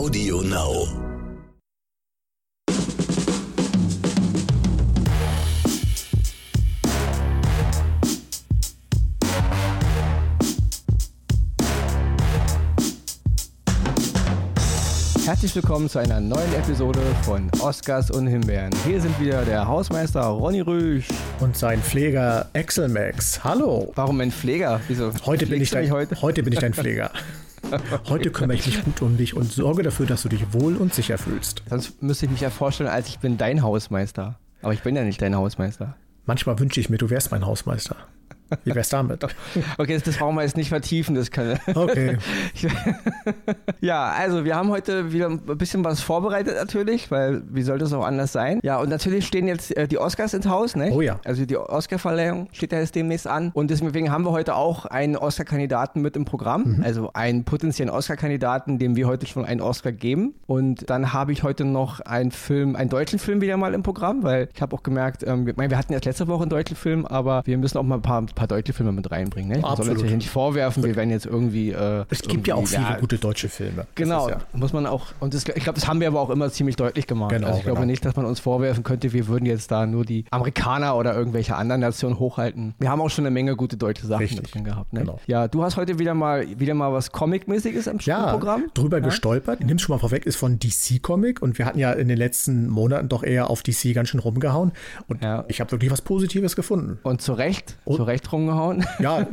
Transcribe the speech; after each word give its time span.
Audio 0.00 0.40
Now. 0.40 0.88
Herzlich 15.26 15.54
willkommen 15.54 15.90
zu 15.90 15.98
einer 15.98 16.18
neuen 16.18 16.40
Episode 16.54 16.98
von 17.24 17.50
Oscars 17.60 18.10
und 18.10 18.26
Himbeeren. 18.26 18.70
Hier 18.86 19.02
sind 19.02 19.20
wieder 19.20 19.44
der 19.44 19.68
Hausmeister 19.68 20.22
Ronny 20.22 20.62
Rüsch. 20.62 21.08
Und 21.40 21.58
sein 21.58 21.82
Pfleger 21.82 22.48
Axel 22.54 22.88
Max. 22.88 23.44
Hallo. 23.44 23.92
Warum 23.96 24.18
ein 24.22 24.32
Pfleger? 24.32 24.80
Wieso? 24.88 25.12
Heute 25.26 25.44
bin, 25.44 25.60
ich 25.60 25.70
dein, 25.70 25.90
heute? 25.90 26.22
heute 26.22 26.42
bin 26.42 26.54
ich 26.54 26.58
dein 26.58 26.72
Pfleger. 26.72 27.10
Heute 28.08 28.30
kümmere 28.30 28.56
ich 28.56 28.66
mich 28.66 28.84
gut 28.84 29.02
um 29.02 29.16
dich 29.16 29.34
und 29.36 29.50
sorge 29.50 29.82
dafür, 29.82 30.06
dass 30.06 30.22
du 30.22 30.28
dich 30.28 30.52
wohl 30.52 30.76
und 30.76 30.94
sicher 30.94 31.18
fühlst. 31.18 31.62
Sonst 31.68 32.02
müsste 32.02 32.26
ich 32.26 32.32
mich 32.32 32.40
ja 32.40 32.50
vorstellen, 32.50 32.90
als 32.90 33.08
ich 33.08 33.18
bin 33.18 33.38
dein 33.38 33.62
Hausmeister. 33.62 34.38
Aber 34.62 34.72
ich 34.72 34.82
bin 34.82 34.96
ja 34.96 35.04
nicht 35.04 35.22
dein 35.22 35.36
Hausmeister. 35.36 35.96
Manchmal 36.26 36.58
wünsche 36.58 36.80
ich 36.80 36.90
mir, 36.90 36.98
du 36.98 37.10
wärst 37.10 37.30
mein 37.30 37.46
Hausmeister. 37.46 37.96
Wie 38.64 38.74
wär's 38.74 38.88
damit? 38.88 39.24
Okay, 39.78 40.00
das, 40.04 40.16
brauchen 40.16 40.36
wir 40.36 40.42
jetzt 40.42 40.56
nicht 40.56 40.68
vertiefen. 40.68 41.14
Das 41.14 41.30
kann. 41.30 41.58
Okay. 41.74 42.18
Ja, 43.80 44.10
also 44.10 44.44
wir 44.44 44.56
haben 44.56 44.68
heute 44.68 45.12
wieder 45.12 45.28
ein 45.28 45.38
bisschen 45.38 45.84
was 45.84 46.00
vorbereitet 46.00 46.54
natürlich, 46.56 47.10
weil 47.10 47.42
wie 47.48 47.62
sollte 47.62 47.84
es 47.84 47.92
auch 47.92 48.04
anders 48.04 48.32
sein? 48.32 48.60
Ja, 48.62 48.78
und 48.78 48.90
natürlich 48.90 49.26
stehen 49.26 49.48
jetzt 49.48 49.74
äh, 49.76 49.88
die 49.88 49.98
Oscars 49.98 50.34
ins 50.34 50.46
Haus, 50.46 50.76
ne? 50.76 50.90
Oh 50.92 51.00
ja. 51.00 51.18
Also 51.24 51.46
die 51.46 51.56
Oscar-Verleihung 51.56 52.48
steht 52.52 52.72
ja 52.72 52.78
jetzt 52.78 52.94
demnächst 52.94 53.26
an. 53.26 53.50
Und 53.54 53.70
deswegen 53.70 54.10
haben 54.10 54.24
wir 54.24 54.32
heute 54.32 54.54
auch 54.54 54.84
einen 54.86 55.16
Oscar-Kandidaten 55.16 56.02
mit 56.02 56.16
im 56.16 56.24
Programm. 56.24 56.76
Mhm. 56.76 56.84
Also 56.84 57.10
einen 57.14 57.44
potenziellen 57.44 57.90
Oscar-Kandidaten, 57.90 58.78
dem 58.78 58.96
wir 58.96 59.06
heute 59.06 59.26
schon 59.26 59.44
einen 59.44 59.60
Oscar 59.60 59.92
geben. 59.92 60.34
Und 60.46 60.90
dann 60.90 61.12
habe 61.12 61.32
ich 61.32 61.42
heute 61.42 61.64
noch 61.64 62.00
einen 62.00 62.32
Film, 62.32 62.76
einen 62.76 62.90
deutschen 62.90 63.18
Film 63.18 63.40
wieder 63.40 63.56
mal 63.56 63.72
im 63.74 63.82
Programm, 63.82 64.22
weil 64.22 64.48
ich 64.54 64.60
habe 64.60 64.76
auch 64.76 64.82
gemerkt, 64.82 65.22
ähm, 65.26 65.46
wir, 65.46 65.52
ich 65.52 65.56
meine, 65.56 65.70
wir 65.70 65.78
hatten 65.78 65.92
erst 65.92 66.04
letzte 66.04 66.28
Woche 66.28 66.42
einen 66.42 66.50
deutschen 66.50 66.76
Film, 66.76 67.06
aber 67.06 67.42
wir 67.44 67.56
müssen 67.56 67.78
auch 67.78 67.82
mal 67.82 67.96
ein 67.96 68.02
paar, 68.02 68.24
paar 68.40 68.48
deutsche 68.48 68.72
Filme 68.72 68.92
mit 68.92 69.10
reinbringen. 69.10 69.50
Ne? 69.52 69.58
Man 69.60 69.76
soll 69.76 69.90
uns 69.90 70.02
ja 70.02 70.16
nicht 70.16 70.30
vorwerfen, 70.30 70.82
wir 70.82 70.96
werden 70.96 71.10
jetzt 71.10 71.26
irgendwie. 71.26 71.70
Äh, 71.70 72.04
Es 72.08 72.22
gibt 72.22 72.46
ja 72.48 72.54
auch 72.54 72.60
irgendwie- 72.62 72.76
viele 72.86 72.98
gute 73.00 73.18
deutsche 73.18 73.48
Filme. 73.48 73.86
Genau, 73.94 74.28
Ja, 74.30 74.38
muss 74.52 74.72
man 74.72 74.86
auch, 74.86 75.08
und 75.20 75.34
das, 75.34 75.44
ich 75.46 75.62
glaube, 75.64 75.78
das 75.78 75.86
haben 75.86 76.00
wir 76.00 76.08
aber 76.08 76.20
auch 76.20 76.30
immer 76.30 76.50
ziemlich 76.50 76.76
deutlich 76.76 77.06
gemacht. 77.06 77.30
Genau, 77.32 77.48
also 77.48 77.58
ich 77.58 77.64
glaube 77.64 77.80
genau. 77.80 77.90
nicht, 77.90 78.04
dass 78.04 78.16
man 78.16 78.24
uns 78.24 78.40
vorwerfen 78.40 78.82
könnte, 78.82 79.12
wir 79.12 79.26
würden 79.28 79.44
jetzt 79.46 79.70
da 79.70 79.86
nur 79.86 80.04
die 80.04 80.24
Amerikaner 80.30 80.96
oder 80.96 81.14
irgendwelche 81.14 81.54
anderen 81.56 81.80
Nationen 81.82 82.18
hochhalten. 82.18 82.74
Wir 82.78 82.90
haben 82.90 83.00
auch 83.00 83.10
schon 83.10 83.24
eine 83.26 83.30
Menge 83.32 83.56
gute 83.56 83.76
deutsche 83.76 84.06
Sachen 84.06 84.20
Richtig, 84.22 84.40
mit 84.42 84.54
drin 84.54 84.64
gehabt. 84.64 84.92
Ne? 84.92 85.00
genau. 85.00 85.20
Ja, 85.26 85.48
du 85.48 85.62
hast 85.62 85.76
heute 85.76 85.98
wieder 85.98 86.14
mal 86.14 86.46
wieder 86.58 86.74
mal 86.74 86.92
was 86.92 87.12
Comic-mäßiges 87.12 87.86
im 87.86 87.98
ja 88.00 88.30
Programm. 88.32 88.64
drüber 88.74 89.00
gestolpert. 89.00 89.60
Ich 89.60 89.66
nehme 89.66 89.78
schon 89.78 89.94
mal 89.94 90.00
vorweg, 90.00 90.24
ist 90.26 90.36
von 90.36 90.58
DC 90.58 91.02
Comic 91.02 91.42
und 91.42 91.58
wir 91.58 91.66
hatten 91.66 91.78
ja 91.78 91.92
in 91.92 92.08
den 92.08 92.16
letzten 92.18 92.68
Monaten 92.68 93.08
doch 93.08 93.22
eher 93.22 93.50
auf 93.50 93.62
DC 93.62 93.92
ganz 93.94 94.08
schön 94.08 94.20
rumgehauen 94.20 94.72
und 95.08 95.22
Ja. 95.22 95.44
ich 95.48 95.60
habe 95.60 95.70
wirklich 95.72 95.90
was 95.90 96.00
Positives 96.02 96.56
gefunden. 96.56 96.98
Und 97.02 97.20
zu 97.20 97.32
Recht, 97.34 97.76
Und- 97.84 97.96
zu 97.96 98.04
Recht 98.04 98.29
rumgehauen. 98.32 98.84
Ja, 98.98 99.26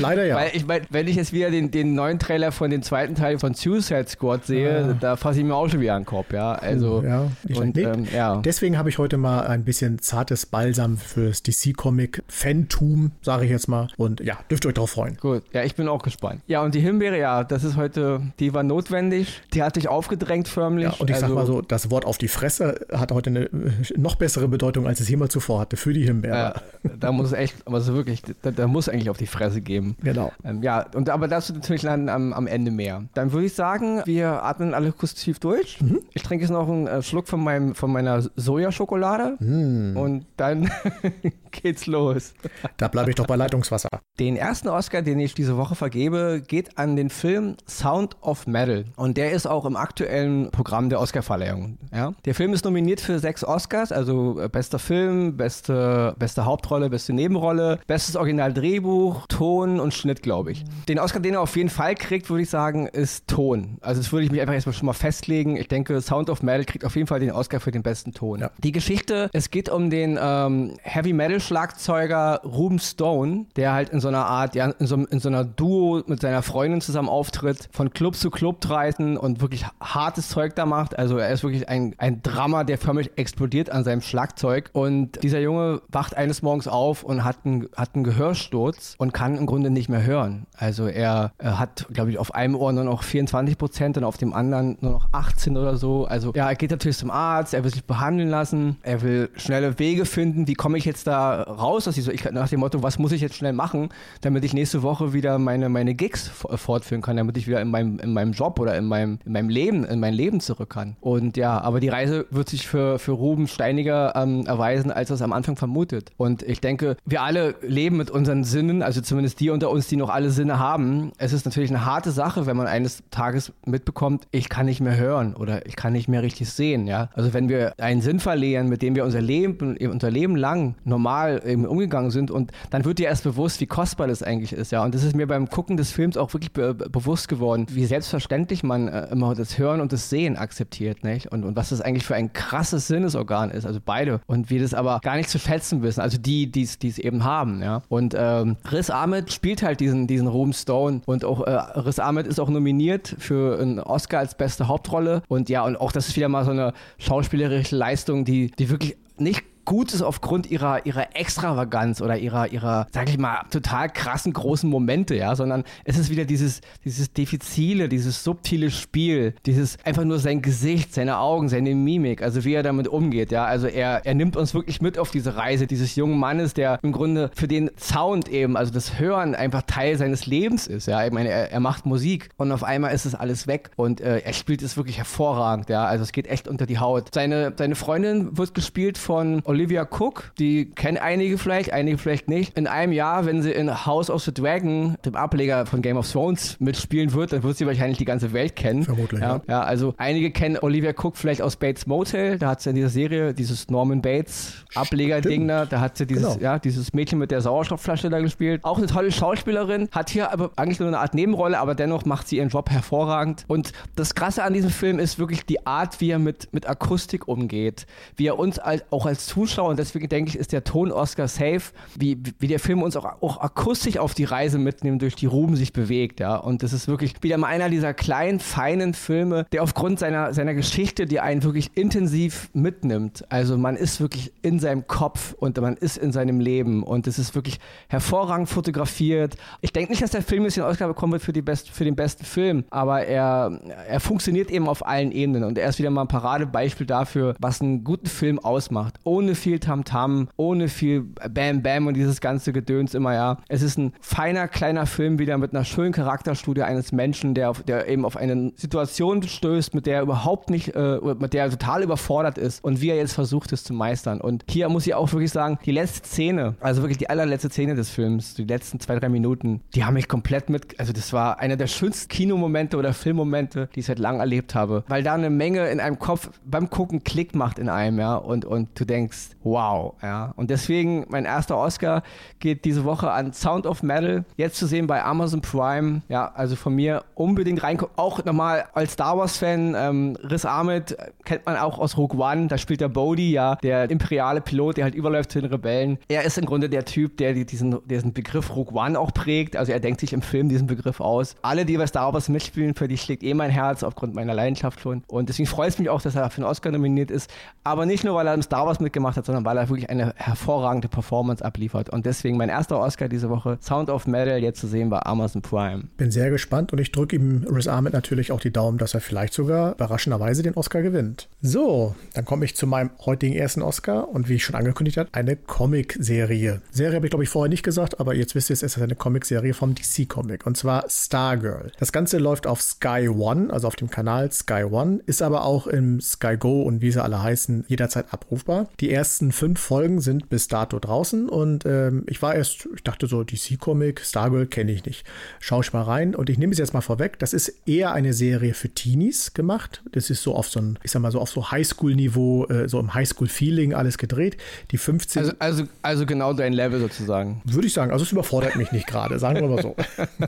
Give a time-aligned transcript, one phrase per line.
[0.00, 0.36] leider ja.
[0.36, 3.38] Weil ich mein, wenn ich jetzt wieder den, den neuen Trailer von dem zweiten Teil
[3.38, 6.52] von Suicide Squad sehe, da fasse ich mir auch schon wieder an den Kopf, ja.
[6.52, 8.40] Also Ja, und, ähm, ja.
[8.40, 13.68] Deswegen habe ich heute mal ein bisschen zartes Balsam fürs DC-Comic Fantum, sage ich jetzt
[13.68, 13.88] mal.
[13.96, 15.16] Und ja, dürft ihr euch drauf freuen.
[15.16, 16.42] Gut, ja, ich bin auch gespannt.
[16.46, 19.42] Ja, und die Himbeere, ja, das ist heute, die war notwendig.
[19.54, 20.84] Die hat dich aufgedrängt förmlich.
[20.84, 23.50] Ja, und ich also, sag mal so, das Wort auf die Fresse hat heute eine
[23.96, 26.54] noch bessere Bedeutung, als es jemals zuvor hatte für die Himbeere.
[26.84, 29.96] Äh, da muss es echt, also wirklich, da, da muss eigentlich auf die Fresse geben.
[30.02, 30.32] Genau.
[30.44, 33.04] Ähm, ja, und aber dazu natürlich dann am, am Ende mehr.
[33.14, 35.80] Dann würde ich sagen, wir atmen alle kurz tief durch.
[35.80, 36.00] Mhm.
[36.14, 39.96] Ich trinke jetzt noch einen äh, Schluck von, meinem, von meiner Sojaschokolade Mhm.
[39.96, 40.70] und dann
[41.50, 42.34] geht's los.
[42.76, 43.88] Da bleibe ich doch bei Leitungswasser.
[44.18, 48.84] Den ersten Oscar, den ich diese Woche vergebe, geht an den Film Sound of Metal.
[48.96, 51.78] Und der ist auch im aktuellen Programm der Oscarverleihung.
[51.92, 52.12] Ja?
[52.24, 57.12] Der Film ist nominiert für sechs Oscars, also äh, bester Film, beste, beste Hauptrolle, beste
[57.12, 60.62] Nebenrolle, bestes Originaldrehbuch, Ton und Schnitt, glaube ich.
[60.88, 63.78] Den Oscar, den er auf jeden Fall kriegt, würde ich sagen, ist Ton.
[63.80, 65.56] Also das würde ich mich einfach erstmal schon mal festlegen.
[65.56, 68.38] Ich denke, Sound of Metal kriegt auf jeden Fall den Oscar für den besten Ton.
[68.38, 68.50] Ja.
[68.58, 73.98] Die Geschichte, es geht um den ähm, Heavy Metal Schlagzeuger Ruben Stone, der halt in
[73.98, 77.68] so einer Art, ja, in so, in so einer Duo mit seiner Freundin zusammen auftritt,
[77.72, 80.96] von Club zu Club reiten und wirklich hartes Zeug da macht.
[80.96, 84.70] Also er ist wirklich ein, ein Drama, der förmlich explodiert an seinem Schlagzeug.
[84.74, 89.36] Und dieser Junge wacht eines Morgens auf und hat einen, hat einen Gehörsturz und kann
[89.36, 90.46] im Grunde nicht mehr hören.
[90.56, 94.16] Also er, er hat, glaube ich, auf einem Ohr nur noch 24 Prozent und auf
[94.16, 96.06] dem anderen nur noch 18 oder so.
[96.06, 99.78] Also ja, er geht natürlich zum Arzt, er will sich behandeln lassen, er will schnelle
[99.78, 102.98] Wege finden, wie komme ich jetzt da raus aus dieser, ich, nach dem Motto, was
[102.98, 103.90] muss ich jetzt schnell machen,
[104.20, 107.98] damit ich nächste Woche wieder meine, meine Gigs fortführen kann, damit ich wieder in meinem,
[107.98, 110.96] in meinem Job oder in meinem, in meinem Leben, in mein Leben zurück kann.
[111.00, 115.14] Und ja, aber die Reise wird sich für, für Ruben steiniger ähm, erweisen, als er
[115.14, 116.10] es am Anfang vermutet.
[116.16, 119.96] Und ich denke, wir alle leben mit unseren Sinnen, also zumindest die unter uns, die
[119.96, 121.12] noch alle Sinne haben.
[121.18, 124.96] Es ist natürlich eine harte Sache, wenn man eines Tages mitbekommt, ich kann nicht mehr
[124.96, 127.08] hören oder ich kann nicht mehr richtig sehen, ja.
[127.14, 131.40] Also wenn wir einen Sinn verlieren, mit dem wir unser Leben, unser Leben lang normal
[131.68, 134.82] umgegangen sind und dann wird dir erst bewusst, wie kostbar das eigentlich ist, ja.
[134.84, 137.86] Und das ist mir beim Gucken des Films auch wirklich be be- bewusst geworden, wie
[137.86, 141.32] selbstverständlich man äh, immer das Hören und das Sehen akzeptiert, nicht?
[141.32, 144.20] Und, und was das eigentlich für ein krasses Sinnesorgan ist, also beide.
[144.26, 146.98] Und wir das aber gar nicht zu schätzen wissen, also die, die es die es
[146.98, 147.75] eben haben, ja.
[147.88, 152.26] Und ähm, Riz Ahmed spielt halt diesen, diesen Ruben Stone und auch äh, Riz Ahmed
[152.26, 155.22] ist auch nominiert für einen Oscar als beste Hauptrolle.
[155.28, 158.96] Und ja, und auch das ist wieder mal so eine schauspielerische Leistung, die, die wirklich
[159.18, 164.32] nicht gut ist aufgrund ihrer, ihrer Extravaganz oder ihrer, ihrer, sag ich mal, total krassen
[164.32, 170.04] großen Momente, ja, sondern es ist wieder dieses, dieses diffizile, dieses subtile Spiel, dieses einfach
[170.04, 174.06] nur sein Gesicht, seine Augen, seine Mimik, also wie er damit umgeht, ja, also er,
[174.06, 177.48] er nimmt uns wirklich mit auf diese Reise dieses jungen Mannes, der im Grunde für
[177.48, 181.50] den Sound eben, also das Hören einfach Teil seines Lebens ist, ja, ich meine, er,
[181.50, 184.76] er macht Musik und auf einmal ist es alles weg und äh, er spielt es
[184.76, 187.08] wirklich hervorragend, ja, also es geht echt unter die Haut.
[187.12, 189.55] Seine, seine Freundin wird gespielt von Olivia
[189.90, 192.56] Cook, die kennen einige vielleicht, einige vielleicht nicht.
[192.56, 196.10] In einem Jahr, wenn sie in House of the Dragon, dem Ableger von Game of
[196.10, 198.84] Thrones, mitspielen wird, dann wird sie wahrscheinlich die ganze Welt kennen.
[198.84, 199.20] Vermutlich.
[199.20, 199.42] Ja, ja.
[199.48, 202.38] ja also einige kennen Olivia Cook vielleicht aus Bates Motel.
[202.38, 205.66] Da hat sie in dieser Serie dieses Norman Bates Ableger-Ding da.
[205.66, 206.44] Da hat sie dieses, genau.
[206.44, 208.64] ja, dieses Mädchen mit der Sauerstoffflasche da gespielt.
[208.64, 209.88] Auch eine tolle Schauspielerin.
[209.92, 213.44] Hat hier aber eigentlich nur eine Art Nebenrolle, aber dennoch macht sie ihren Job hervorragend.
[213.48, 217.28] Und das Krasse an diesem Film ist wirklich die Art, wie er mit, mit Akustik
[217.28, 217.86] umgeht.
[218.16, 221.28] Wie er uns als, auch als Zuschauer, und deswegen denke ich, ist der Ton Oscar
[221.28, 221.62] safe,
[221.98, 225.56] wie, wie der Film uns auch, auch akustisch auf die Reise mitnimmt, durch die Ruben
[225.56, 226.20] sich bewegt.
[226.20, 226.36] Ja.
[226.36, 230.54] Und das ist wirklich wieder mal einer dieser kleinen, feinen Filme, der aufgrund seiner, seiner
[230.54, 233.24] Geschichte, die einen wirklich intensiv mitnimmt.
[233.30, 237.18] Also man ist wirklich in seinem Kopf und man ist in seinem Leben und es
[237.18, 237.58] ist wirklich
[237.88, 239.36] hervorragend fotografiert.
[239.60, 241.84] Ich denke nicht, dass der Film jetzt den Oscar bekommen wird für, die best, für
[241.84, 245.90] den besten Film, aber er, er funktioniert eben auf allen Ebenen und er ist wieder
[245.90, 248.94] mal ein Paradebeispiel dafür, was einen guten Film ausmacht.
[249.04, 253.38] Ohne viel Tamtam, -Tam, ohne viel Bam Bam und dieses ganze Gedöns immer, ja.
[253.48, 257.62] Es ist ein feiner, kleiner Film wieder mit einer schönen Charakterstudie eines Menschen, der, auf,
[257.62, 261.50] der eben auf eine Situation stößt, mit der er überhaupt nicht, äh, mit der er
[261.50, 264.20] total überfordert ist und wie er jetzt versucht, es zu meistern.
[264.20, 267.74] Und hier muss ich auch wirklich sagen, die letzte Szene, also wirklich die allerletzte Szene
[267.74, 271.38] des Films, die letzten zwei, drei Minuten, die haben mich komplett mit, also das war
[271.38, 275.30] einer der schönsten Kinomomente oder Filmmomente, die ich seit langem erlebt habe, weil da eine
[275.30, 279.25] Menge in einem Kopf beim Gucken Klick macht in einem, ja, und, und du denkst,
[279.42, 280.32] wow, ja.
[280.36, 282.02] Und deswegen, mein erster Oscar
[282.40, 286.56] geht diese Woche an Sound of Metal, jetzt zu sehen bei Amazon Prime, ja, also
[286.56, 291.78] von mir unbedingt reingucken, auch nochmal als Star Wars-Fan, ähm, Riz Ahmed kennt man auch
[291.78, 295.40] aus Rogue One, da spielt der Bodhi, ja, der imperiale Pilot, der halt überläuft zu
[295.40, 295.98] den Rebellen.
[296.08, 299.72] Er ist im Grunde der Typ, der diesen, diesen Begriff Rogue One auch prägt, also
[299.72, 301.36] er denkt sich im Film diesen Begriff aus.
[301.42, 304.80] Alle, die bei Star Wars mitspielen, für die schlägt eh mein Herz aufgrund meiner Leidenschaft
[304.80, 305.02] schon.
[305.08, 307.30] Und deswegen freut es mich auch, dass er für einen Oscar nominiert ist,
[307.64, 310.12] aber nicht nur, weil er im Star Wars mitgemacht hat, sondern weil er wirklich eine
[310.16, 314.66] hervorragende Performance abliefert und deswegen mein erster Oscar diese Woche, Sound of Metal, jetzt zu
[314.66, 315.84] sehen bei Amazon Prime.
[315.96, 319.00] Bin sehr gespannt und ich drücke ihm Riz Ahmed natürlich auch die Daumen, dass er
[319.00, 321.28] vielleicht sogar überraschenderweise den Oscar gewinnt.
[321.42, 325.10] So, dann komme ich zu meinem heutigen ersten Oscar und wie ich schon angekündigt habe,
[325.12, 326.62] eine Comic-Serie.
[326.72, 328.82] Serie habe ich glaube ich vorher nicht gesagt, aber jetzt wisst ihr es, es ist
[328.82, 331.70] eine Comic-Serie vom DC-Comic und zwar Stargirl.
[331.78, 335.66] Das Ganze läuft auf Sky One, also auf dem Kanal Sky One, ist aber auch
[335.66, 338.68] im Sky Go und wie sie alle heißen, jederzeit abrufbar.
[338.80, 343.06] Die ersten fünf Folgen sind bis dato draußen und ähm, ich war erst, ich dachte
[343.06, 345.04] so, DC-Comic, Stargirl kenne ich nicht.
[345.38, 348.14] Schau ich mal rein und ich nehme es jetzt mal vorweg, das ist eher eine
[348.14, 349.82] Serie für Teenies gemacht.
[349.92, 352.80] Das ist so auf so ein, ich sag mal so auf so Highschool-Niveau, äh, so
[352.80, 354.38] im Highschool-Feeling alles gedreht.
[354.70, 355.20] Die 15.
[355.20, 357.42] Also, also, also genau dein Level sozusagen.
[357.44, 357.92] Würde ich sagen.
[357.92, 359.76] Also es überfordert mich nicht gerade, sagen wir mal so.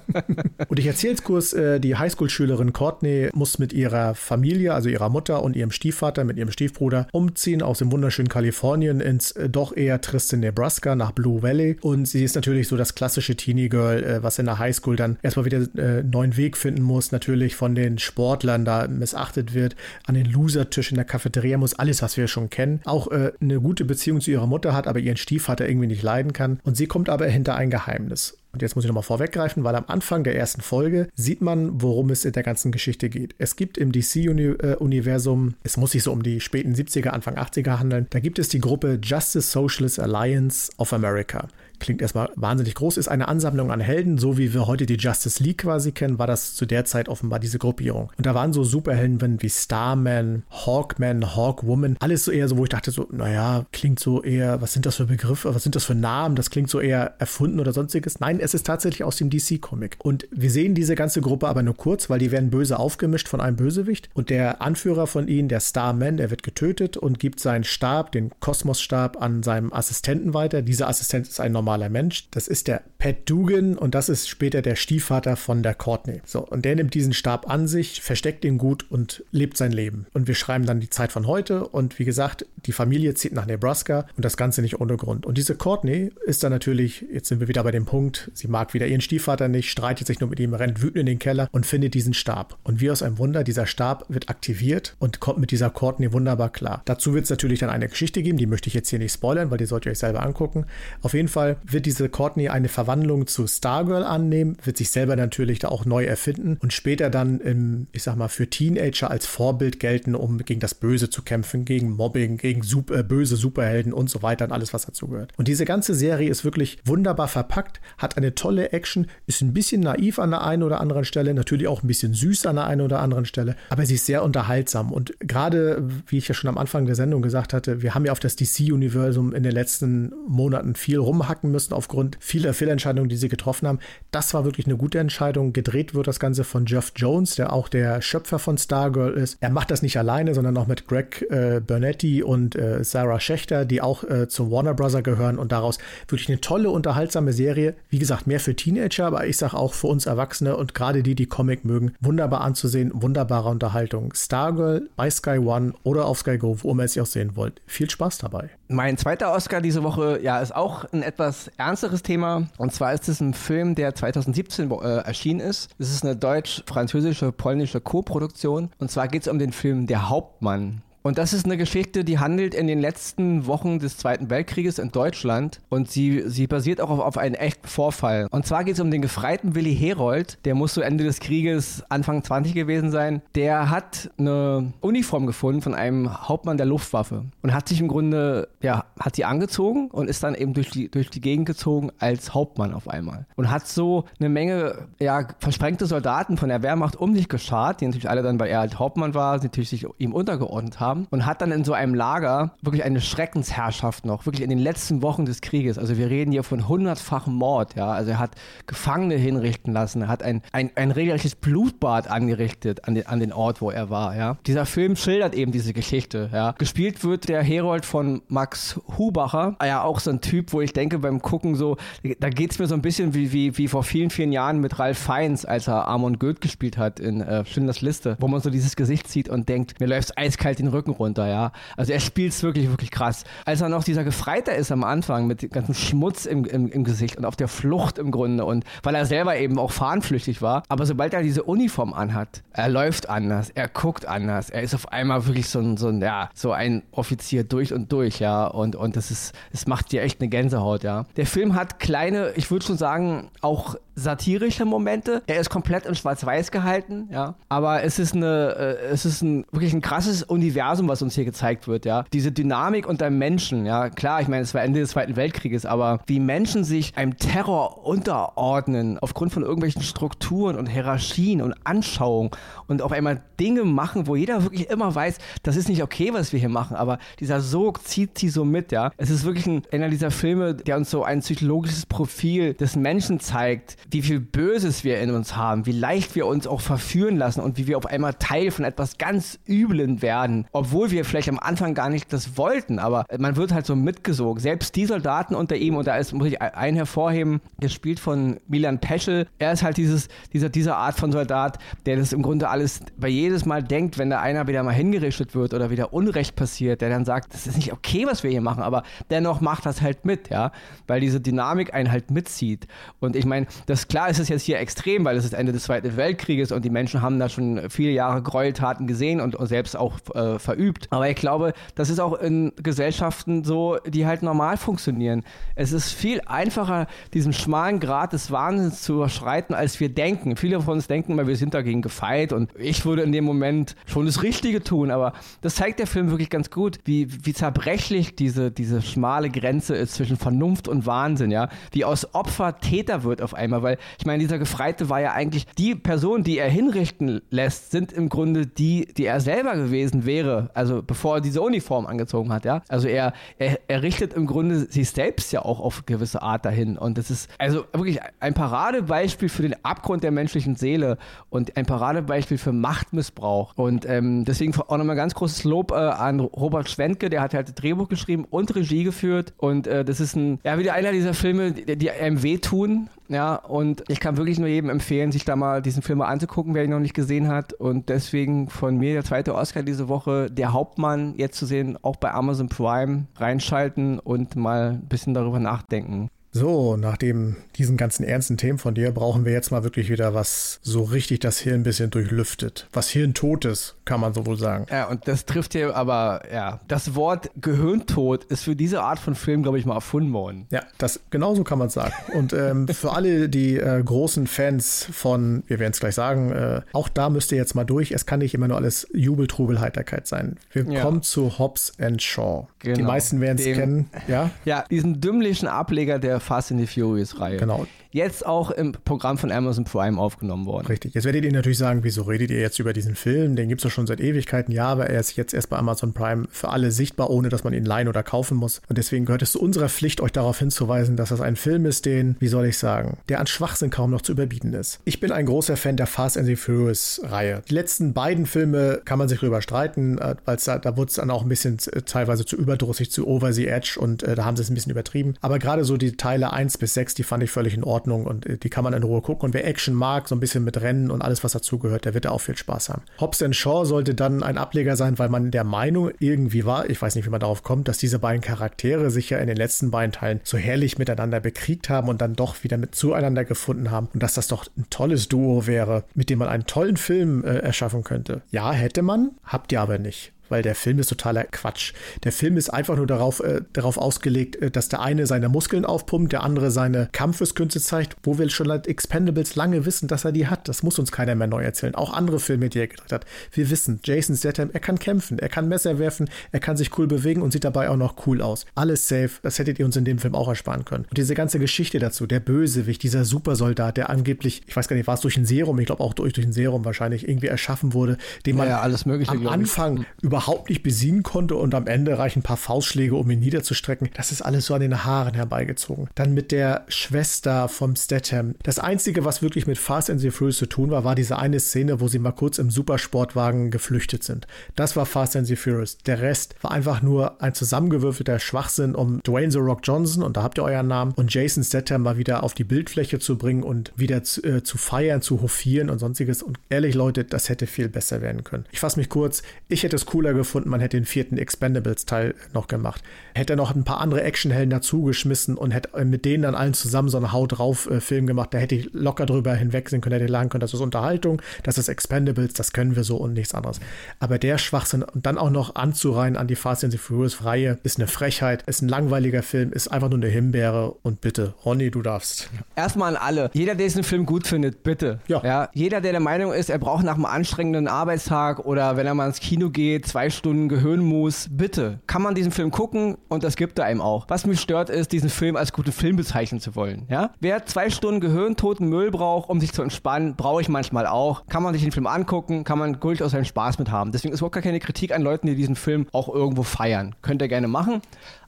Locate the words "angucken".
100.23-100.65, 571.89-572.45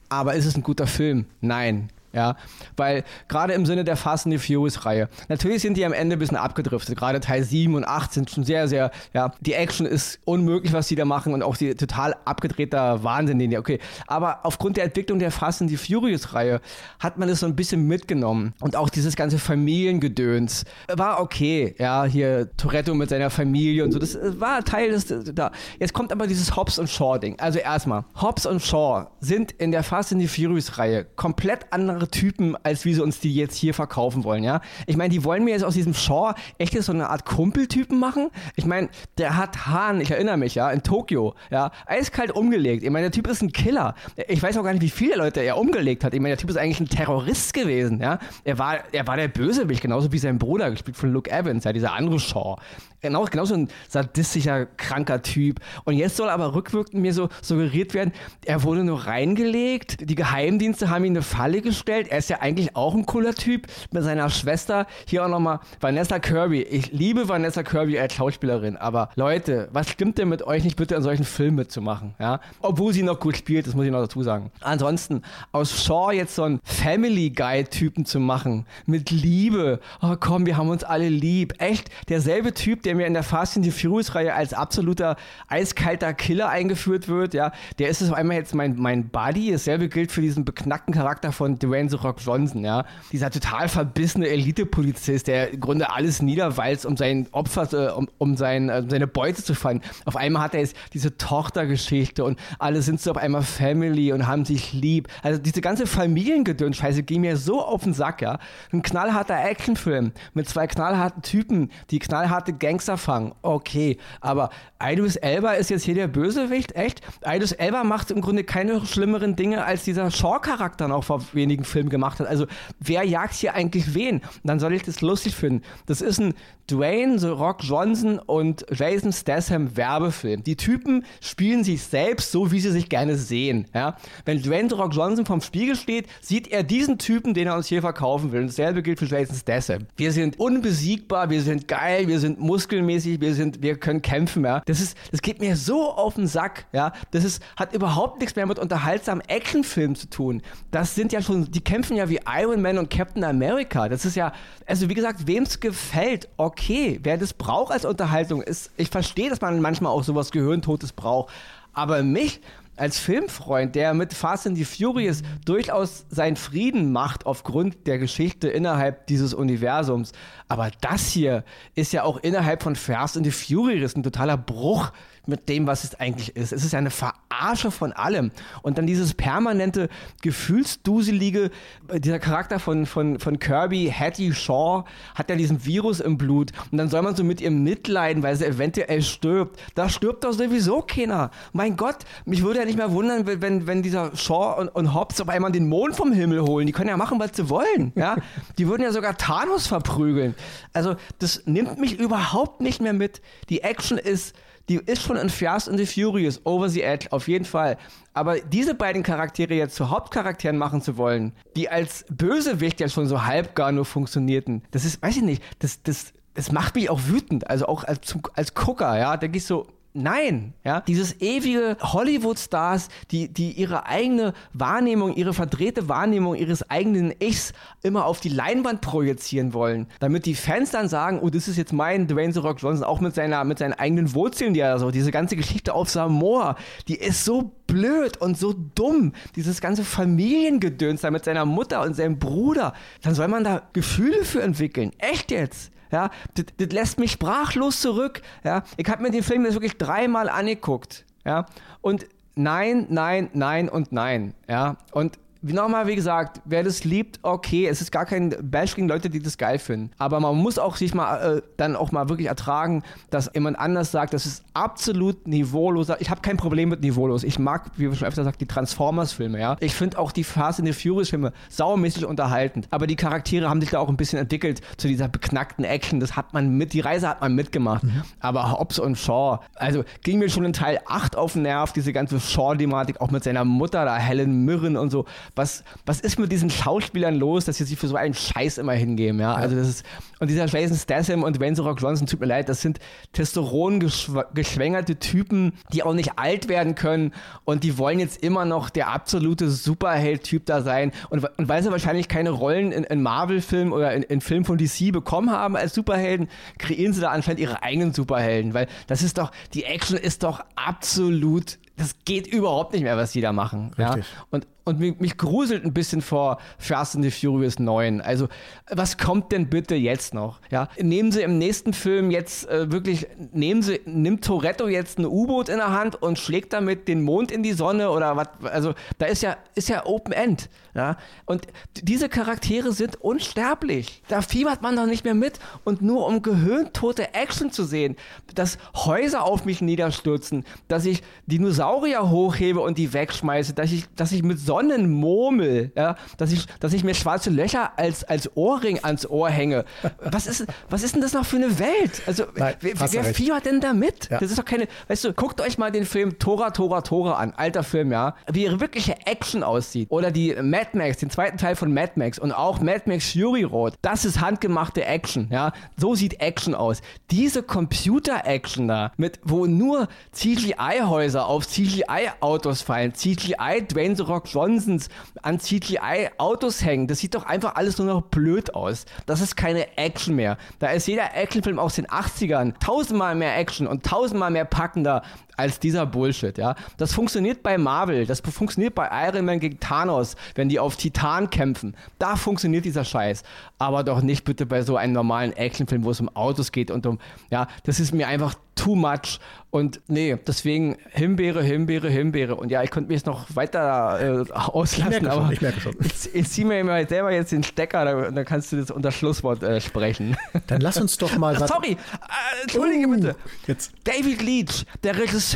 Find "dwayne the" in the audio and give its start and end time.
91.81-91.95, 126.71-127.27, 134.41-134.75, 232.07-232.39, 373.65-374.03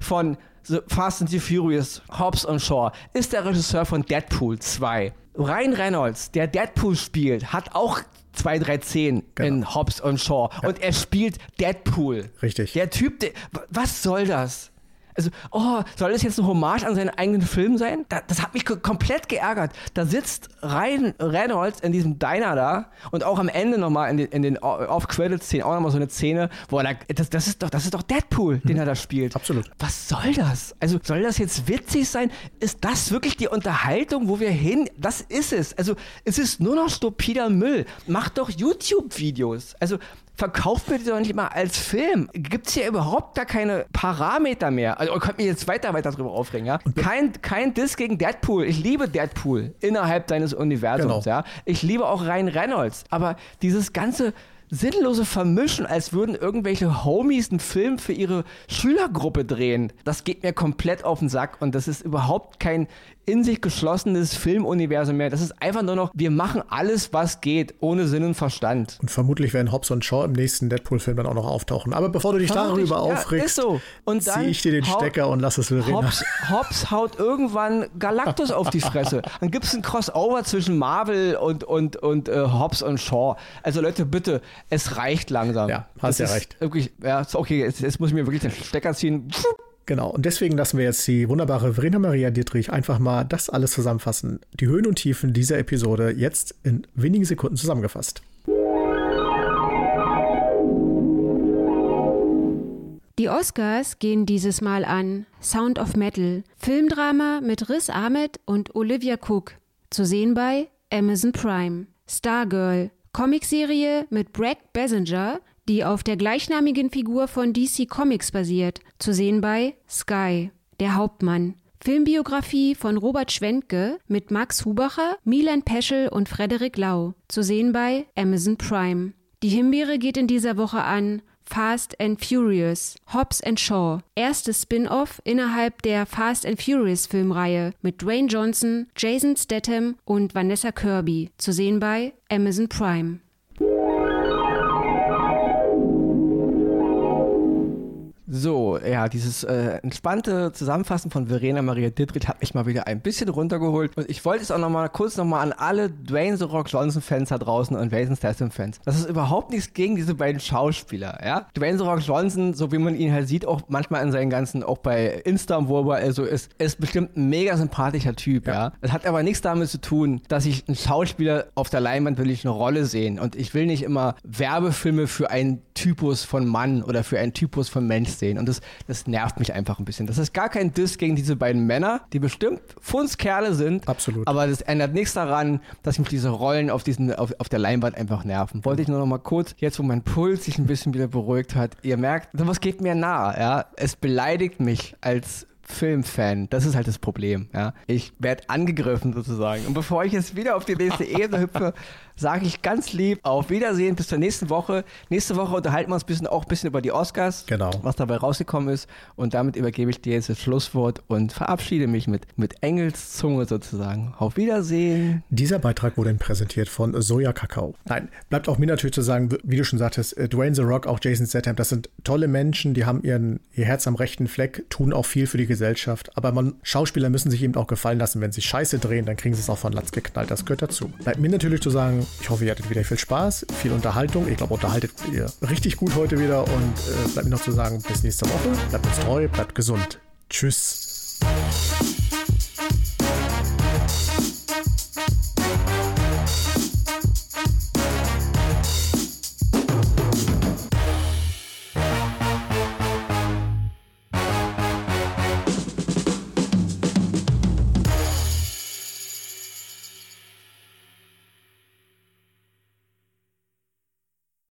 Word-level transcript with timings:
von 0.00 0.36
The 0.64 0.78
Fast 0.88 1.20
and 1.20 1.30
the 1.30 1.38
Furious, 1.40 2.00
Hobbs 2.18 2.44
und 2.44 2.60
Shaw, 2.60 2.90
ist 3.12 3.32
der 3.32 3.44
Regisseur 3.44 3.84
von 3.84 4.02
Deadpool 4.02 4.58
2. 4.58 5.12
Ryan 5.36 5.74
Reynolds, 5.74 6.30
der 6.30 6.46
Deadpool 6.46 6.96
spielt, 6.96 7.52
hat 7.52 7.74
auch 7.74 8.00
zwei, 8.32 8.58
drei 8.58 8.78
Szenen 8.80 9.22
Genau. 9.34 9.48
in 9.48 9.74
Hobbs 9.74 10.00
und 10.00 10.20
Shaw. 10.20 10.48
Und 10.66 10.80
er 10.82 10.92
spielt 10.92 11.38
Deadpool. 11.60 12.30
Richtig. 12.42 12.72
Der 12.72 12.88
Typ, 12.90 13.20
der, 13.20 13.30
was 13.70 14.02
soll 14.02 14.26
das? 14.26 14.70
Also, 15.16 15.30
oh, 15.52 15.82
soll 15.96 16.12
das 16.12 16.22
jetzt 16.22 16.38
eine 16.38 16.48
Hommage 16.48 16.84
an 16.84 16.94
seinen 16.94 17.10
eigenen 17.10 17.42
Film 17.42 17.78
sein? 17.78 18.04
Da, 18.08 18.20
das 18.26 18.42
hat 18.42 18.52
mich 18.54 18.64
ko- 18.64 18.76
komplett 18.76 19.28
geärgert. 19.28 19.72
Da 19.94 20.06
sitzt 20.06 20.48
Ryan 20.62 21.14
Reynolds 21.20 21.80
in 21.80 21.92
diesem 21.92 22.18
Diner 22.18 22.54
da 22.56 22.90
und 23.12 23.22
auch 23.24 23.38
am 23.38 23.48
Ende 23.48 23.78
nochmal 23.78 24.10
in 24.10 24.16
den, 24.16 24.26
in 24.28 24.42
den 24.42 24.58
Off-Credit-Szenen 24.58 25.64
auch 25.64 25.74
nochmal 25.74 25.90
so 25.90 25.96
eine 25.98 26.08
Szene, 26.08 26.50
wo 26.68 26.78
er 26.78 26.84
da, 26.84 27.14
das, 27.14 27.30
das, 27.30 27.46
ist 27.46 27.62
doch, 27.62 27.70
das 27.70 27.84
ist 27.84 27.94
doch 27.94 28.02
Deadpool, 28.02 28.58
den 28.58 28.76
er 28.76 28.84
da 28.86 28.94
spielt. 28.94 29.36
Absolut. 29.36 29.70
Was 29.78 30.08
soll 30.08 30.32
das? 30.34 30.74
Also, 30.80 30.98
soll 31.02 31.22
das 31.22 31.38
jetzt 31.38 31.68
witzig 31.68 32.08
sein? 32.08 32.30
Ist 32.60 32.78
das 32.84 33.10
wirklich 33.10 33.36
die 33.36 33.48
Unterhaltung, 33.48 34.28
wo 34.28 34.40
wir 34.40 34.50
hin? 34.50 34.88
Das 34.98 35.20
ist 35.20 35.52
es. 35.52 35.76
Also, 35.78 35.94
es 36.24 36.38
ist 36.38 36.60
nur 36.60 36.74
noch 36.74 36.88
stupider 36.88 37.50
Müll. 37.50 37.86
Macht 38.06 38.38
doch 38.38 38.50
YouTube-Videos. 38.50 39.74
Also, 39.80 39.98
verkauft 40.36 40.88
mir 40.90 40.98
die 40.98 41.04
doch 41.04 41.18
nicht 41.18 41.34
mal 41.34 41.48
als 41.48 41.78
Film. 41.78 42.28
Gibt 42.32 42.66
es 42.66 42.74
hier 42.74 42.88
überhaupt 42.88 43.36
gar 43.36 43.46
keine 43.46 43.86
Parameter 43.92 44.70
mehr? 44.70 44.98
Also, 44.98 45.12
ihr 45.14 45.20
könnt 45.20 45.38
mich 45.38 45.46
jetzt 45.46 45.68
weiter, 45.68 45.92
weiter 45.94 46.10
drüber 46.10 46.32
aufregen, 46.32 46.66
ja? 46.66 46.78
Kein, 46.96 47.32
kein 47.40 47.72
Diss 47.74 47.96
gegen 47.96 48.18
Deadpool. 48.18 48.64
Ich 48.64 48.82
liebe 48.82 49.08
Deadpool 49.08 49.74
innerhalb 49.80 50.28
seines 50.28 50.52
Universums, 50.52 51.24
Genau. 51.24 51.36
ja? 51.38 51.44
Ich 51.64 51.82
liebe 51.82 52.06
auch 52.08 52.22
Ryan 52.22 52.48
Reynolds. 52.48 53.04
Aber 53.10 53.36
dieses 53.62 53.92
ganze 53.92 54.32
sinnlose 54.70 55.24
Vermischen, 55.24 55.86
als 55.86 56.12
würden 56.12 56.34
irgendwelche 56.34 57.04
Homies 57.04 57.50
einen 57.50 57.60
Film 57.60 57.98
für 57.98 58.12
ihre 58.12 58.42
Schülergruppe 58.66 59.44
drehen, 59.44 59.92
das 60.04 60.24
geht 60.24 60.42
mir 60.42 60.52
komplett 60.52 61.04
auf 61.04 61.20
den 61.20 61.28
Sack 61.28 61.58
und 61.60 61.74
das 61.76 61.86
ist 61.86 62.00
überhaupt 62.00 62.58
kein 62.58 62.88
in 63.26 63.44
sich 63.44 63.60
geschlossenes 63.60 64.34
Filmuniversum 64.34 65.16
mehr. 65.16 65.30
Das 65.30 65.40
ist 65.40 65.60
einfach 65.62 65.82
nur 65.82 65.96
noch, 65.96 66.10
wir 66.14 66.30
machen 66.30 66.62
alles, 66.68 67.12
was 67.12 67.40
geht, 67.40 67.74
ohne 67.80 68.06
Sinn 68.06 68.24
und 68.24 68.34
Verstand. 68.34 68.98
Und 69.00 69.10
vermutlich 69.10 69.54
werden 69.54 69.72
Hobbs 69.72 69.90
und 69.90 70.04
Shaw 70.04 70.24
im 70.24 70.32
nächsten 70.32 70.68
Deadpool-Film 70.68 71.16
dann 71.16 71.26
auch 71.26 71.34
noch 71.34 71.46
auftauchen. 71.46 71.94
Aber 71.94 72.08
bevor 72.08 72.32
du 72.32 72.38
dich 72.38 72.52
Vermutlich, 72.52 72.88
darüber 72.88 73.08
ja, 73.08 73.14
aufregst, 73.14 73.56
so. 73.56 73.80
Ziehe 74.20 74.48
ich 74.48 74.62
dir 74.62 74.72
den 74.72 74.84
Stecker 74.84 75.28
und 75.28 75.40
lass 75.40 75.58
es 75.58 75.68
Verena. 75.68 75.96
Hobbs, 75.96 76.24
Hobbs 76.50 76.90
haut 76.90 77.18
irgendwann 77.18 77.86
Galactus 77.98 78.50
auf 78.50 78.70
die 78.70 78.80
Fresse. 78.80 79.22
Dann 79.40 79.50
gibt 79.50 79.64
es 79.64 79.74
ein 79.74 79.82
Crossover 79.82 80.44
zwischen 80.44 80.78
Marvel 80.78 81.36
und, 81.36 81.64
und, 81.64 81.96
und 81.96 82.28
äh, 82.28 82.46
Hobbs 82.46 82.82
und 82.82 83.00
Shaw. 83.00 83.36
Also 83.62 83.80
Leute, 83.80 84.06
bitte, 84.06 84.40
es 84.70 84.96
reicht 84.96 85.30
langsam. 85.30 85.68
Ja, 85.68 85.88
hast 86.00 86.20
Das 86.20 86.30
ja 86.30 86.34
recht. 86.34 86.60
Wirklich, 86.60 86.92
ja, 87.02 87.26
okay, 87.34 87.60
jetzt, 87.60 87.80
jetzt 87.80 88.00
muss 88.00 88.10
ich 88.10 88.14
mir 88.14 88.26
wirklich 88.26 88.42
den 88.42 88.50
Stecker 88.50 88.94
ziehen. 88.94 89.30
Genau, 89.86 90.10
und 90.10 90.24
deswegen 90.24 90.56
lassen 90.56 90.78
wir 90.78 90.84
jetzt 90.84 91.06
die 91.06 91.28
wunderbare 91.28 91.74
Verena 91.74 91.98
Maria 91.98 92.30
Dietrich 92.30 92.72
einfach 92.72 92.98
mal 92.98 93.24
das 93.24 93.50
alles 93.50 93.72
zusammenfassen. 93.72 94.40
Die 94.58 94.66
Höhen 94.66 94.86
und 94.86 94.96
Tiefen 94.96 95.34
dieser 95.34 95.58
Episode 95.58 96.10
jetzt 96.10 96.54
in 96.62 96.86
wenigen 96.94 97.24
Sekunden 97.24 97.56
zusammengefasst. 97.56 98.22
Die 103.18 103.28
Oscars 103.28 103.98
gehen 104.00 104.26
dieses 104.26 104.60
Mal 104.60 104.84
an 104.84 105.26
Sound 105.40 105.78
of 105.78 105.96
Metal, 105.96 106.42
Filmdrama 106.56 107.40
mit 107.42 107.68
Riz 107.68 107.88
Ahmed 107.88 108.40
und 108.44 108.74
Olivia 108.74 109.16
Cook, 109.16 109.52
zu 109.90 110.04
sehen 110.04 110.34
bei 110.34 110.68
Amazon 110.90 111.32
Prime. 111.32 111.86
Stargirl, 112.08 112.90
Comicserie 113.12 114.06
mit 114.10 114.32
Brad 114.32 114.58
Basinger, 114.72 115.40
die 115.68 115.84
auf 115.84 116.02
der 116.02 116.16
gleichnamigen 116.16 116.90
Figur 116.90 117.28
von 117.28 117.52
DC 117.52 117.88
Comics 117.88 118.32
basiert, 118.32 118.80
zu 119.04 119.12
sehen 119.12 119.42
bei 119.42 119.74
Sky. 119.86 120.50
Der 120.80 120.94
Hauptmann. 120.94 121.56
Filmbiografie 121.78 122.74
von 122.74 122.96
Robert 122.96 123.32
Schwentke 123.32 123.98
mit 124.08 124.30
Max 124.30 124.64
Hubacher, 124.64 125.18
Milan 125.24 125.62
Peschel 125.62 126.08
und 126.08 126.26
Frederik 126.26 126.78
Lau, 126.78 127.12
zu 127.28 127.42
sehen 127.42 127.72
bei 127.72 128.06
Amazon 128.16 128.56
Prime. 128.56 129.12
Die 129.42 129.50
Himbeere 129.50 129.98
geht 129.98 130.16
in 130.16 130.26
dieser 130.26 130.56
Woche 130.56 130.82
an 130.82 131.20
Fast 131.42 132.00
and 132.00 132.24
Furious, 132.24 132.96
Hobbs 133.12 133.42
and 133.42 133.60
Shaw, 133.60 133.98
erstes 134.14 134.62
Spin-off 134.62 135.20
innerhalb 135.24 135.82
der 135.82 136.06
Fast 136.06 136.46
and 136.46 136.62
Furious 136.62 137.06
Filmreihe 137.06 137.74
mit 137.82 138.00
Dwayne 138.00 138.28
Johnson, 138.28 138.86
Jason 138.96 139.36
Statham 139.36 139.96
und 140.06 140.34
Vanessa 140.34 140.72
Kirby, 140.72 141.30
zu 141.36 141.52
sehen 141.52 141.78
bei 141.78 142.14
Amazon 142.30 142.70
Prime. 142.70 143.20
So, 148.36 148.78
ja, 148.78 149.08
dieses 149.08 149.44
äh, 149.44 149.78
entspannte 149.82 150.50
Zusammenfassen 150.50 151.12
von 151.12 151.28
Verena 151.28 151.62
Maria 151.62 151.90
Dittrich 151.90 152.26
hat 152.26 152.40
mich 152.40 152.52
mal 152.52 152.66
wieder 152.66 152.88
ein 152.88 153.00
bisschen 153.00 153.28
runtergeholt. 153.28 153.96
Und 153.96 154.10
ich 154.10 154.24
wollte 154.24 154.42
es 154.42 154.50
auch 154.50 154.58
noch 154.58 154.70
mal 154.70 154.88
kurz 154.88 155.16
noch 155.16 155.24
mal 155.24 155.40
an 155.40 155.52
alle 155.52 155.88
Dwayne 155.88 156.36
The 156.36 156.42
Rock 156.44 156.66
Johnson 156.68 157.00
Fans 157.00 157.28
da 157.28 157.38
draußen 157.38 157.76
und 157.76 157.92
Jason 157.92 158.16
Statham 158.16 158.50
Fans. 158.50 158.80
Das 158.84 158.98
ist 158.98 159.08
überhaupt 159.08 159.50
nichts 159.50 159.72
gegen 159.72 159.94
diese 159.94 160.16
beiden 160.16 160.40
Schauspieler, 160.40 161.20
ja. 161.24 161.46
Dwayne 161.56 161.78
The 161.78 161.84
Rock 161.84 162.00
Johnson, 162.00 162.54
so 162.54 162.72
wie 162.72 162.78
man 162.78 162.96
ihn 162.96 163.12
halt 163.12 163.28
sieht, 163.28 163.46
auch 163.46 163.62
manchmal 163.68 164.02
in 164.02 164.10
seinen 164.10 164.30
ganzen, 164.30 164.64
auch 164.64 164.78
bei 164.78 165.22
Insta, 165.24 165.68
wo 165.68 165.92
er 165.92 166.12
so 166.12 166.24
ist, 166.24 166.50
ist 166.58 166.80
bestimmt 166.80 167.16
ein 167.16 167.28
mega 167.28 167.56
sympathischer 167.56 168.16
Typ, 168.16 168.48
ja. 168.48 168.72
Das 168.80 168.90
hat 168.90 169.06
aber 169.06 169.22
nichts 169.22 169.42
damit 169.42 169.68
zu 169.68 169.80
tun, 169.80 170.22
dass 170.26 170.44
ich 170.44 170.66
einen 170.66 170.76
Schauspieler 170.76 171.46
auf 171.54 171.70
der 171.70 171.80
Leinwand 171.80 172.18
will 172.18 172.30
ich 172.30 172.44
eine 172.44 172.52
Rolle 172.52 172.84
sehen. 172.84 173.20
Und 173.20 173.36
ich 173.36 173.54
will 173.54 173.66
nicht 173.66 173.84
immer 173.84 174.16
Werbefilme 174.24 175.06
für 175.06 175.30
einen 175.30 175.62
Typus 175.74 176.24
von 176.24 176.46
Mann 176.46 176.82
oder 176.82 177.04
für 177.04 177.18
einen 177.18 177.32
Typus 177.32 177.68
von 177.68 177.86
Mensch 177.86 178.10
sehen. 178.10 178.38
Und 178.38 178.48
das, 178.48 178.60
das 178.86 179.06
nervt 179.06 179.38
mich 179.38 179.52
einfach 179.52 179.78
ein 179.78 179.84
bisschen. 179.84 180.06
Das 180.06 180.18
ist 180.18 180.32
gar 180.32 180.48
kein 180.48 180.72
Diss 180.72 180.98
gegen 180.98 181.16
diese 181.16 181.36
beiden 181.36 181.66
Männer, 181.66 182.02
die 182.12 182.20
bestimmt 182.20 182.60
Fundskerle 182.80 183.54
sind. 183.54 183.88
Absolut. 183.88 184.26
Aber 184.26 184.46
das 184.46 184.60
ändert 184.60 184.94
nichts 184.94 185.14
daran, 185.14 185.60
dass 185.82 185.98
mich 185.98 186.08
diese 186.08 186.28
Rollen 186.28 186.70
auf, 186.70 186.84
diesen, 186.84 187.12
auf, 187.14 187.34
auf 187.38 187.48
der 187.48 187.58
Leinwand 187.58 187.96
einfach 187.96 188.24
nerven. 188.24 188.64
Wollte 188.64 188.82
ich 188.82 188.88
nur 188.88 188.98
noch 188.98 189.06
mal 189.06 189.18
kurz, 189.18 189.54
jetzt 189.58 189.78
wo 189.78 189.82
mein 189.82 190.02
Puls 190.02 190.44
sich 190.44 190.58
ein 190.58 190.66
bisschen 190.66 190.94
wieder 190.94 191.08
beruhigt 191.08 191.54
hat, 191.54 191.76
ihr 191.82 191.96
merkt, 191.96 192.38
sowas 192.38 192.60
geht 192.60 192.80
mir 192.80 192.94
nah. 192.94 193.38
Ja? 193.38 193.66
Es 193.76 193.96
beleidigt 193.96 194.60
mich 194.60 194.94
als 195.00 195.46
Filmfan. 195.66 196.48
Das 196.50 196.66
ist 196.66 196.74
halt 196.74 196.86
das 196.86 196.98
Problem. 196.98 197.48
Ja? 197.52 197.74
Ich 197.86 198.12
werde 198.18 198.48
angegriffen 198.48 199.12
sozusagen. 199.12 199.66
Und 199.66 199.74
bevor 199.74 200.04
ich 200.04 200.12
jetzt 200.12 200.36
wieder 200.36 200.56
auf 200.56 200.64
die 200.64 200.76
nächste 200.76 201.04
Ebene 201.04 201.40
hüpfe, 201.40 201.74
sage 202.16 202.46
ich 202.46 202.62
ganz 202.62 202.92
lieb 202.92 203.20
auf 203.22 203.50
Wiedersehen 203.50 203.96
bis 203.96 204.08
zur 204.08 204.18
nächsten 204.18 204.48
Woche. 204.50 204.84
Nächste 205.10 205.36
Woche 205.36 205.54
unterhalten 205.56 205.90
wir 205.90 205.94
uns 205.94 206.04
ein 206.04 206.06
bisschen, 206.06 206.26
auch 206.26 206.42
ein 206.42 206.48
bisschen 206.48 206.68
über 206.68 206.80
die 206.80 206.92
Oscars, 206.92 207.44
Genau. 207.46 207.70
was 207.82 207.96
dabei 207.96 208.16
rausgekommen 208.16 208.72
ist. 208.72 208.88
Und 209.16 209.34
damit 209.34 209.56
übergebe 209.56 209.90
ich 209.90 210.00
dir 210.00 210.14
jetzt 210.14 210.28
das 210.28 210.38
Schlusswort 210.40 211.02
und 211.08 211.32
verabschiede 211.32 211.86
mich 211.86 212.06
mit, 212.06 212.26
mit 212.36 212.62
Engelszunge 212.62 213.46
sozusagen. 213.46 214.14
Auf 214.18 214.36
Wiedersehen. 214.36 215.22
Dieser 215.30 215.58
Beitrag 215.58 215.96
wurde 215.96 216.14
präsentiert 216.14 216.68
von 216.68 217.00
Soja 217.02 217.32
Kakao. 217.32 217.74
Nein, 217.86 218.08
bleibt 218.30 218.48
auch 218.48 218.58
mir 218.58 218.66
natürlich 218.66 218.94
zu 218.94 219.02
sagen, 219.02 219.30
wie 219.42 219.56
du 219.56 219.64
schon 219.64 219.78
sagtest, 219.78 220.16
äh, 220.16 220.28
Dwayne 220.28 220.54
The 220.54 220.62
Rock, 220.62 220.86
auch 220.86 220.98
Jason 221.02 221.26
Statham, 221.26 221.56
das 221.56 221.68
sind 221.70 221.90
tolle 222.04 222.28
Menschen, 222.28 222.74
die 222.74 222.84
haben 222.84 223.02
ihren, 223.02 223.40
ihr 223.52 223.64
Herz 223.64 223.86
am 223.86 223.94
rechten 223.96 224.28
Fleck, 224.28 224.64
tun 224.70 224.92
auch 224.92 225.06
viel 225.06 225.26
für 225.26 225.38
die 225.38 225.46
Gesellschaft. 225.46 226.16
Aber 226.16 226.32
man, 226.32 226.54
Schauspieler 226.62 227.10
müssen 227.10 227.30
sich 227.30 227.42
eben 227.42 227.54
auch 227.56 227.66
gefallen 227.66 227.98
lassen, 227.98 228.20
wenn 228.20 228.32
sie 228.32 228.42
Scheiße 228.42 228.78
drehen, 228.78 229.06
dann 229.06 229.16
kriegen 229.16 229.34
sie 229.34 229.40
es 229.40 229.50
auch 229.50 229.58
von 229.58 229.72
Latz 229.72 229.90
geknallt. 229.92 230.30
Das 230.30 230.44
gehört 230.44 230.62
dazu. 230.62 230.88
Bleibt 231.02 231.18
mir 231.18 231.28
natürlich 231.30 231.60
zu 231.62 231.70
ich 232.20 232.30
hoffe, 232.30 232.44
ihr 232.44 232.50
hattet 232.50 232.70
wieder 232.70 232.84
viel 232.84 232.98
Spaß, 232.98 233.46
viel 233.60 233.72
Unterhaltung. 233.72 234.28
Ich 234.28 234.36
glaube, 234.36 234.54
unterhaltet 234.54 234.92
ihr 235.12 235.26
richtig 235.48 235.76
gut 235.76 235.94
heute 235.94 236.18
wieder 236.18 236.44
und 236.44 236.52
äh, 236.52 237.08
bleibt 237.12 237.24
mir 237.24 237.30
noch 237.30 237.42
zu 237.42 237.52
sagen, 237.52 237.82
bis 237.82 238.02
nächste 238.02 238.26
Woche. 238.26 238.50
Bleibt 238.70 238.86
uns 238.86 238.98
treu, 238.98 239.28
bleibt 239.28 239.54
gesund. 239.54 240.00
Tschüss. 240.30 240.93